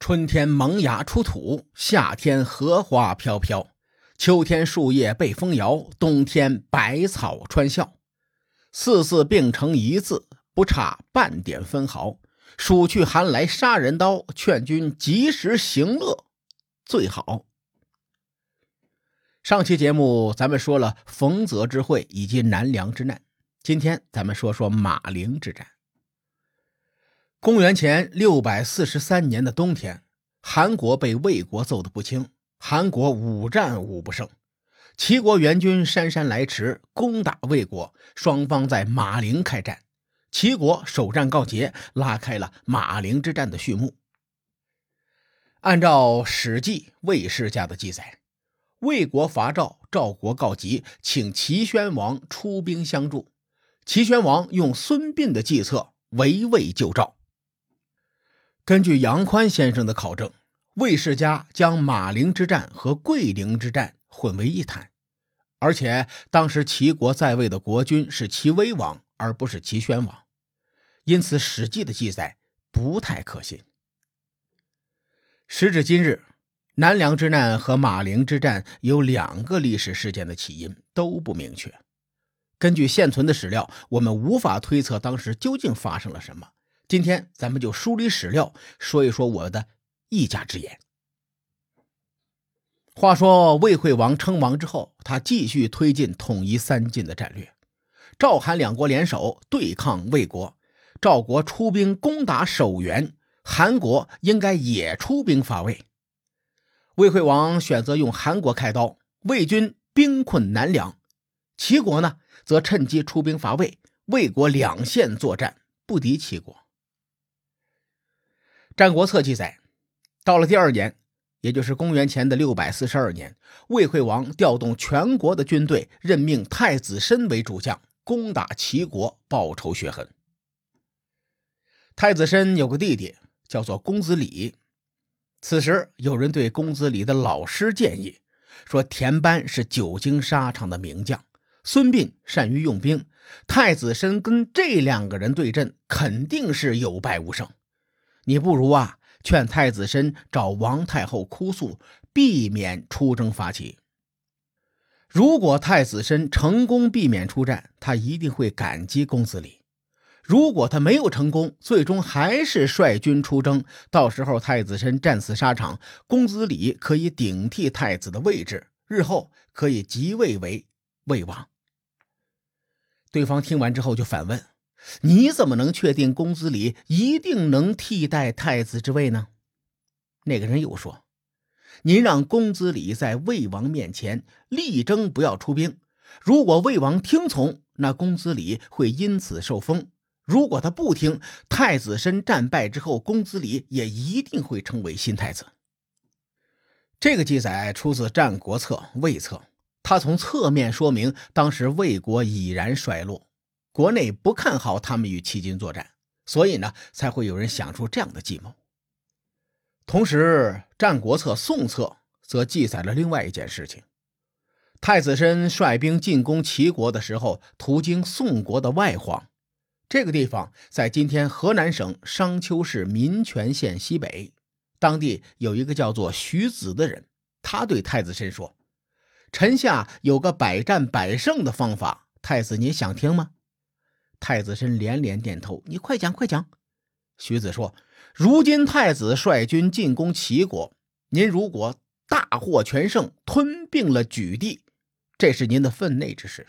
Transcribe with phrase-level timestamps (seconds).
[0.00, 3.68] 春天萌芽出土，夏天荷花飘飘，
[4.16, 7.92] 秋天树叶被风摇，冬天百草穿笑，
[8.72, 12.16] 四字并成一字，不差半点分毫。
[12.56, 16.24] 暑去寒来杀人刀，劝君及时行乐
[16.86, 17.44] 最好。
[19.42, 23.20] 上期节目咱们说了冯泽之会以及南梁之难，
[23.62, 25.66] 今天咱们说说马陵之战。
[27.42, 30.02] 公元前六百四十三年的冬天，
[30.42, 34.28] 韩国被魏国揍得不轻，韩国五战五不胜。
[34.98, 39.78] 齐国援军姗姗来迟，攻打魏国，双方在马陵开战。
[40.30, 43.94] 齐国首战告捷，拉开了马陵之战的序幕。
[45.60, 48.18] 按照《史记·魏世家》的记载，
[48.80, 53.32] 魏国伐赵，赵国告急，请齐宣王出兵相助。
[53.86, 57.16] 齐宣王用孙膑的计策围魏救赵。
[58.70, 60.30] 根据杨宽先生的考证，
[60.74, 64.92] 魏世家将马陵之战和桂陵之战混为一谈，
[65.58, 70.18] 而且当时齐国在位的国君是齐威王，而不是齐宣王，
[71.02, 72.36] 因此《史记》的记载
[72.70, 73.60] 不太可信。
[75.48, 76.22] 时至今日，
[76.76, 81.74] 南梁之难和马陵之战有两个历史事件的起因都不明确。
[82.56, 86.50] 根据现存的史料，我们无法推测当时究竟发生了什么。
[86.90, 89.68] 今天咱们就梳理史料，说一说我的
[90.08, 90.80] 一家之言。
[92.96, 97.54] 话说魏惠王称王之后，他继续推进统一三晋的战略。
[98.18, 100.58] 赵、韩两国联手对抗魏国，
[101.00, 105.84] 赵国出兵攻打守原，韩国应该也出兵伐魏。
[106.96, 110.98] 魏惠王选择用韩国开刀，魏军兵困南梁，
[111.56, 116.52] 齐国呢则趁机出兵伐魏，魏国两线作战，不敌齐国。
[118.80, 119.58] 《战国策》记载，
[120.24, 120.96] 到了第二年，
[121.42, 123.36] 也就是公元前的六百四十二年，
[123.68, 130.08] 魏惠王调动全国的军队，任命太子申为主将，攻打齐国，报仇雪恨。
[131.94, 134.54] 太子申有个弟弟，叫做公子李。
[135.42, 138.16] 此时，有人对公子李的老师建议
[138.64, 141.22] 说：“田班是久经沙场的名将，
[141.64, 143.04] 孙膑善于用兵，
[143.46, 147.46] 太子申跟这两个人对阵，肯定是有败无胜。”
[148.24, 151.78] 你不如啊，劝太子申找王太后哭诉，
[152.12, 153.78] 避免出征伐齐。
[155.08, 159.60] 如果太子申成功避免出战，他一定会感激公子李；
[160.22, 170.64] 如果他没有成功，最终还是率军出征，到时候太子申战死沙场，公子李可以顶替太子的位置，日后可以即位为
[171.04, 171.48] 魏王。
[173.10, 174.49] 对方听完之后就反问。
[175.02, 179.28] 你怎么能确定公子李一定能替代太子之位呢？
[180.24, 181.04] 那个人又说
[181.82, 185.78] ：“您让公子李在魏王面前力争不要出兵，
[186.22, 189.86] 如果魏王听从，那公子李会因此受封；
[190.24, 195.46] 如果他不听，太子申战败之后，公子李也一定会成为新太子。”
[197.00, 199.36] 这个记载出自《战国策·魏策》，
[199.82, 203.26] 他从侧面说明当时魏国已然衰落。
[203.80, 205.92] 国内不看好他们与齐军作战，
[206.26, 208.52] 所以呢，才会有人想出这样的计谋。
[209.86, 211.84] 同时，《战国策·宋策》
[212.20, 213.82] 则记载了另外一件事情：
[214.82, 219.28] 太子申率兵进攻齐国的时候，途经宋国的外黄，
[219.88, 224.34] 这个地方在今天河南省商丘市民权县西北。
[224.78, 227.06] 当地有一个叫做徐子的人，
[227.40, 228.54] 他对太子申说
[229.32, 233.30] ：“臣下有个百战百胜的方法，太子你想听吗？”
[234.20, 236.46] 太子申连连点头：“你快讲，快讲。”
[237.18, 237.74] 徐子说
[238.14, 240.72] ：“如今太子率军进攻齐国，
[241.08, 241.74] 您如果
[242.06, 244.60] 大获全胜，吞并了莒地，
[245.18, 246.44] 这是您的分内之事；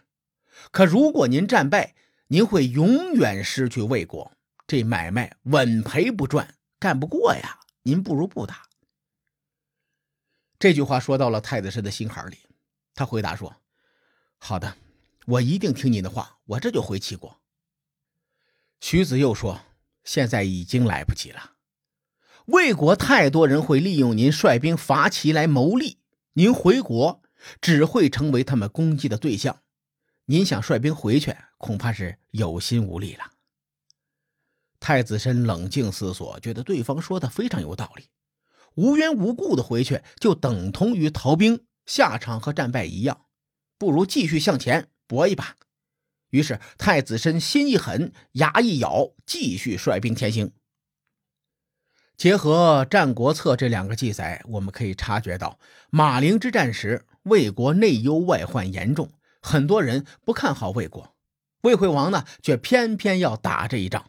[0.71, 1.95] 可如果您战败，
[2.27, 4.31] 您会永远失去魏国，
[4.67, 7.59] 这买卖稳赔不赚，干不过呀。
[7.83, 8.69] 您不如不打。”
[10.59, 12.37] 这句话说到了太子申的心坎里，
[12.93, 13.55] 他回答说
[14.37, 14.77] ：“好的，
[15.25, 17.37] 我一定听您的话，我这就回齐国。”
[18.81, 19.61] 徐子又说
[20.03, 21.51] ：“现在已经来不及了，
[22.47, 25.99] 魏国太多人会利用您率兵伐齐来谋利，
[26.33, 27.21] 您回国
[27.61, 29.61] 只会成为他们攻击的对象。
[30.25, 33.31] 您想率兵回去，恐怕是有心无力了。”
[34.81, 38.09] 太子申冷静思索，觉得对方说的非常有道理。
[38.73, 43.25] 无缘无故的回去，就等同于逃兵，下场和战败一样，
[43.77, 45.55] 不如继续向前搏一把。
[46.31, 50.51] 于是，太子申心一狠，牙一咬，继续率兵前行。
[52.17, 59.11] 结合《战国策》这两个记载，我们可以察觉到，马陵之战时，魏国内忧外患严重，
[59.41, 61.15] 很多人不看好魏国。
[61.61, 64.05] 魏惠王呢，却偏偏要打这一仗。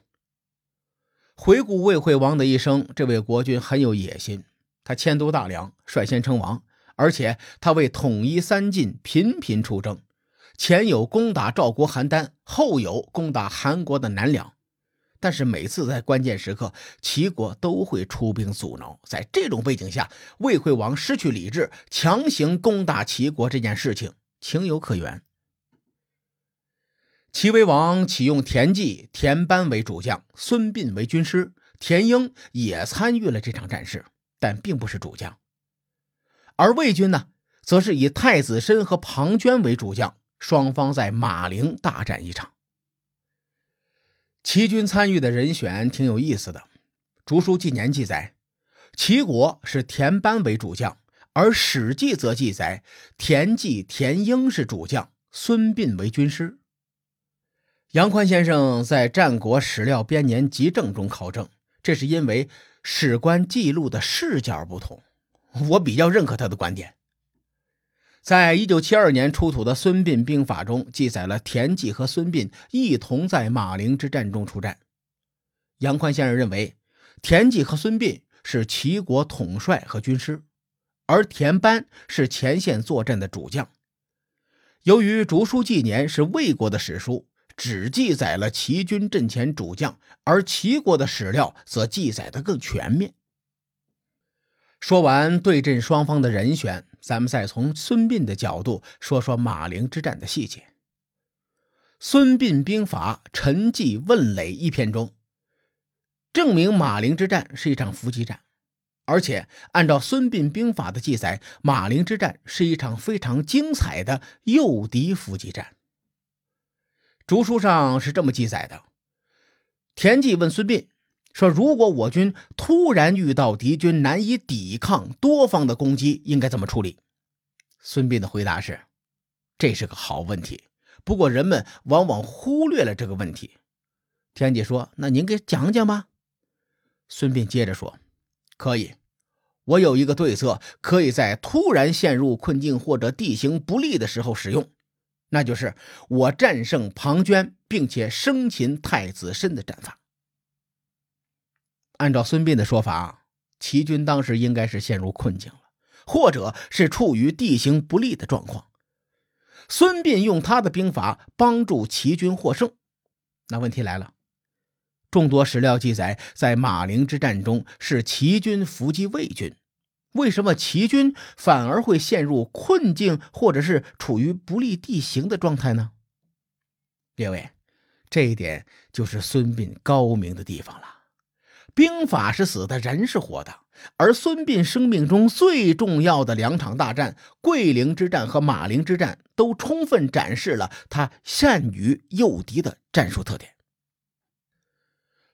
[1.34, 4.44] 回顾魏惠王的一生，这位国君很有野心，
[4.84, 6.62] 他迁都大梁，率先称王，
[6.94, 9.98] 而且他为统一三晋频频出征，
[10.62, 14.54] 前有攻打赵国邯郸，后有攻打韩国的南梁。
[15.18, 19.00] 但是每次在关键时刻，齐国都会出兵阻挠。
[19.02, 25.22] 在这种背景下，魏惠王失去理智，强行攻打齐国这件事情情有可原。
[27.32, 34.04] 齐威王启用田忌、田班为主将，孙膑为军师，田婴也参与了这场战事，
[34.38, 35.38] 但并不是主将。
[36.54, 37.30] 而魏军呢，
[37.64, 42.50] 则是以太子申和庞涓为主将，双方在马陵大战一场。
[44.42, 46.58] 齐军参与的人选挺有意思的，
[47.24, 48.34] 《竹书纪年》记载，
[48.96, 50.98] 齐国是田班为主将，
[51.32, 52.82] 而《史记》则记载
[53.16, 56.58] 田忌、田婴是主将，孙膑为军师。
[57.92, 61.48] 杨宽先生在《战国史料编年集证》中考证，
[61.84, 62.48] 这是因为
[62.82, 65.00] 史官记录的视角不同，
[65.70, 66.96] 我比较认可他的观点。
[68.22, 74.78] 在一九七二年出土的孙膑兵法中，记载了田忌和孙膑一同在马陵之战中出战。
[75.78, 76.76] 杨宽先生认为，
[77.20, 80.40] 田忌和孙膑是齐国统帅和军师，
[81.06, 83.68] 而田班是前线作战的主将。
[84.84, 87.26] 由于《竹书纪年》是魏国的史书，
[87.56, 93.14] 只记载了齐军阵前主将，而齐国的史料则记载的更全面。
[94.78, 100.60] 说完对阵双方的人选，咱们再从孙膑的角度说说马陵之战的细节。
[101.98, 105.12] 《孙膑兵法·陈纪问垒》一篇中，
[106.32, 108.40] 证明马陵之战是一场伏击战，
[109.04, 115.76] 而且按照孙膑兵法的记载，马陵之战是一场非常精彩的诱敌伏击战。
[117.26, 118.84] 竹书上是这么记载的：
[119.96, 120.86] 田忌问孙膑。
[121.32, 126.98] 说：“如果我军突然遇到敌军难以抵抗多方的攻击，应该怎么处理？”
[127.80, 128.80] 孙膑的回答是
[129.58, 130.64] ：“这是个好问题，
[131.04, 133.52] 不过人们往往忽略了这个问题。”
[134.34, 136.06] 田忌说：“那您给讲讲吧。”
[137.08, 137.98] 孙膑接着说
[138.56, 138.92] ：“可以，
[139.64, 144.70] 我有一个对策，可以在突然陷入困境或者地形不利的时候使用，
[145.30, 145.74] 那就是
[146.08, 149.98] 我战胜庞涓，并且生擒太子申的战法。”
[152.02, 153.26] 按照孙膑的说法，
[153.60, 155.60] 齐军当时应该是陷入困境了，
[156.04, 158.66] 或者是处于地形不利的状况。
[159.68, 162.72] 孙膑用他的兵法帮助齐军获胜。
[163.50, 164.14] 那问题来了，
[165.12, 169.54] 众多史料记载，在马陵之战中是齐军伏击魏军，
[170.14, 175.92] 为什么齐军反而会陷入困境，或者是处于不利地形的状态呢？
[177.14, 177.50] 列位，
[178.10, 181.01] 这一点就是孙膑高明的地方了。
[181.74, 183.60] 兵法是死的，人是活的。
[183.96, 193.52] 而孙膑生命中最重要的两场大战——桂陵之战和马陵之战，都充分展示了他善于诱敌的战术特点。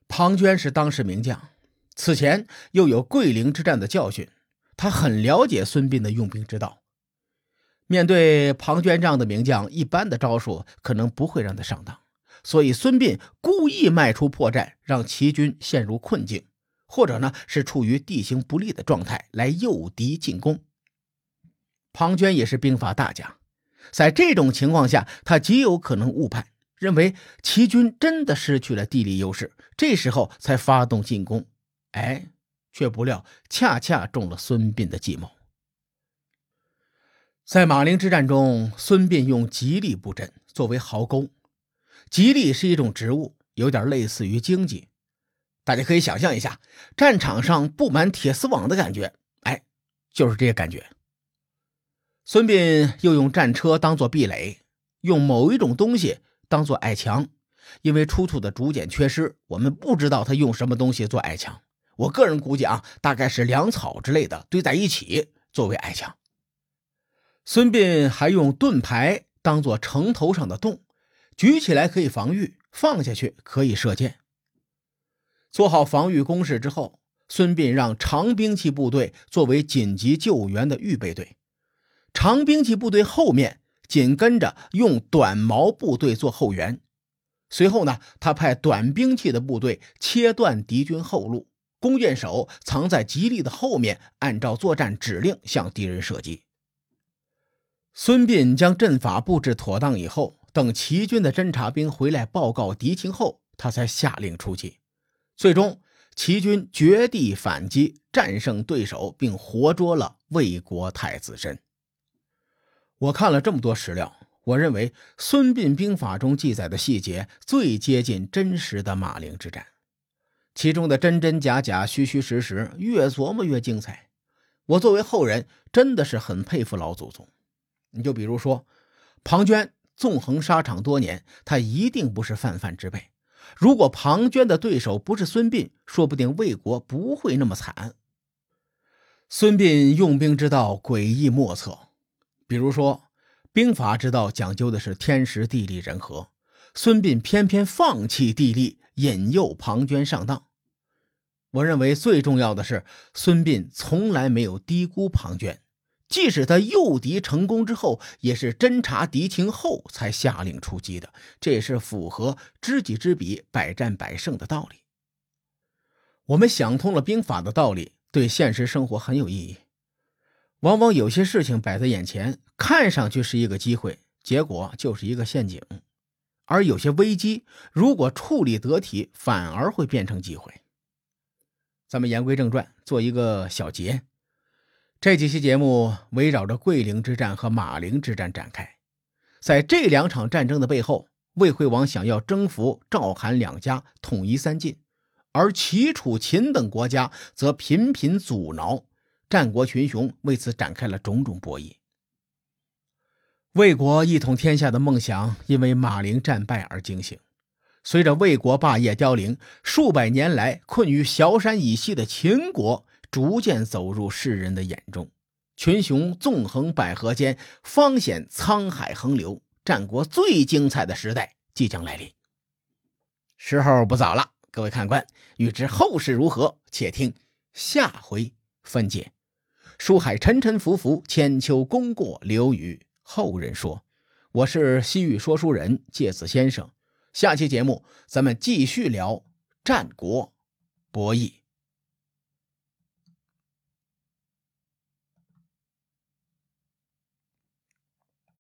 [0.07, 1.51] 庞涓是当时名将，
[1.95, 4.27] 此前又有桂陵之战的教训，
[4.77, 6.83] 他很了解孙膑的用兵之道。
[7.87, 11.99] 面对庞涓这样的名将，一般的招数可能不会让他上当。
[12.45, 16.47] 所以，孙膑故意迈出破绽，让齐军陷入困境，
[16.87, 20.61] 或者呢是处于地形不利的状态，来诱敌进攻。
[21.93, 23.39] 庞涓也是兵法大家，
[23.91, 31.47] 在这种情况下，他极有可能误判，认为齐军真的失去了地理优势，这时候才发动进攻。
[31.93, 32.31] 哎，
[32.73, 35.31] 却不料恰恰中了孙膑的计谋。
[37.45, 41.31] 在马陵之战中，孙膑用吉利布阵作为壕沟。
[42.11, 44.89] 吉利是一种植物，有点类似于荆棘。
[45.65, 46.61] 大家可以想象一下，
[46.97, 49.13] 战场上布满铁丝网的感觉，
[49.43, 49.63] 哎，
[50.13, 50.91] 就是这些感觉。
[52.25, 54.61] 孙膑又用战车当做壁垒，
[55.01, 57.29] 用某一种东西当做矮墙。
[57.83, 61.61] 因为出土的竹简缺失，我们不知道他用什么东西做矮墙。
[61.97, 66.17] 我个人估计啊，大概是粮草之类的堆在一起作为矮墙。
[67.45, 70.81] 孙膑还用盾牌当做城头上的洞。
[71.39, 74.17] 举起来可以防御，放下去可以射箭。
[75.53, 81.37] 做好防御工事之后，孙膑让长兵器部队作为紧急救援的预备队，
[82.13, 86.81] 长兵器部队后面紧跟着用短矛部队做后援。
[87.49, 96.43] 随后呢，他派短兵器的部队切断敌军后路，弓箭手藏在吉利的后面，按照作战指令向敌人射击。
[97.95, 104.79] 孙膑将阵法布置妥当以后，等齐军的侦察兵回来报告敌情后，他才下令出击。
[105.37, 105.81] 最终，
[106.15, 111.59] 齐军绝地反击，战胜对手，并活捉了魏国太子申。
[112.99, 119.67] 我看了这么多史料，我认为孙膑兵法中记载的细节最接近真实的马陵之战。
[120.55, 124.09] 其中的真真假假、虚虚实实，越琢磨越精彩。
[124.67, 127.29] 我作为后人，真的是很佩服老祖宗。
[127.91, 128.67] 你就比如说，
[129.23, 133.11] 庞涓纵横沙场多年，他一定不是泛泛之辈。
[133.57, 137.95] 如果庞涓的对手不是孙膑，说不定魏国不会那么惨。
[139.29, 141.77] 孙膑用兵之道诡异莫测，
[142.47, 143.09] 比如说，
[143.53, 146.29] 兵法之道讲究的是天时地利人和，
[146.75, 150.45] 孙膑偏偏放弃地利，引诱庞涓上当。
[151.51, 155.59] 我认为最重要的是，孙膑从来没有低估庞涓，
[156.09, 164.79] 即使他诱敌成功之后，也是侦察敌情后才下令出击的，这也是符合知己知彼，百战百胜的道理。
[166.27, 169.59] 我们想通了兵法的道理，对现实生活很有意义。
[170.61, 175.61] 往往有些事情摆在眼前，看上去是一个机会，结果就是一个陷阱；
[176.47, 180.53] 而有些危机，如果处理得体，反而会变成机会。
[181.87, 184.03] 咱们言归正传，做一个小结。
[185.01, 188.69] 这几期节目围绕着桂陵之战和马陵之战展开。
[189.41, 194.77] 在这两场战争的背后，魏惠王想要征服赵、韩两家，统一三晋，
[195.31, 198.87] 而齐、楚、秦等国家则频频阻挠，
[199.31, 201.75] 战国群雄为此展开了种种博弈。
[203.53, 207.17] 魏国一统天下的梦想因为马陵战败而惊醒。
[207.85, 215.11] 随着魏国霸业凋零，数百年来困于崤山以西的秦国逐渐走入世人的眼中。
[215.57, 219.43] 群雄纵横捭阖间，方显沧海横流。
[219.65, 222.11] 战国最精彩的时代即将来临。
[223.37, 227.13] 时候不早了，各位看官，欲知后事如何，且听
[227.53, 229.13] 下回分解。
[229.79, 233.85] 书海沉沉浮浮，千秋功过留与后人说。
[234.33, 236.71] 我是西域说书人介子先生。
[237.13, 239.25] 下期节目，咱们继续聊
[239.63, 240.33] 战国
[240.91, 241.38] 博弈。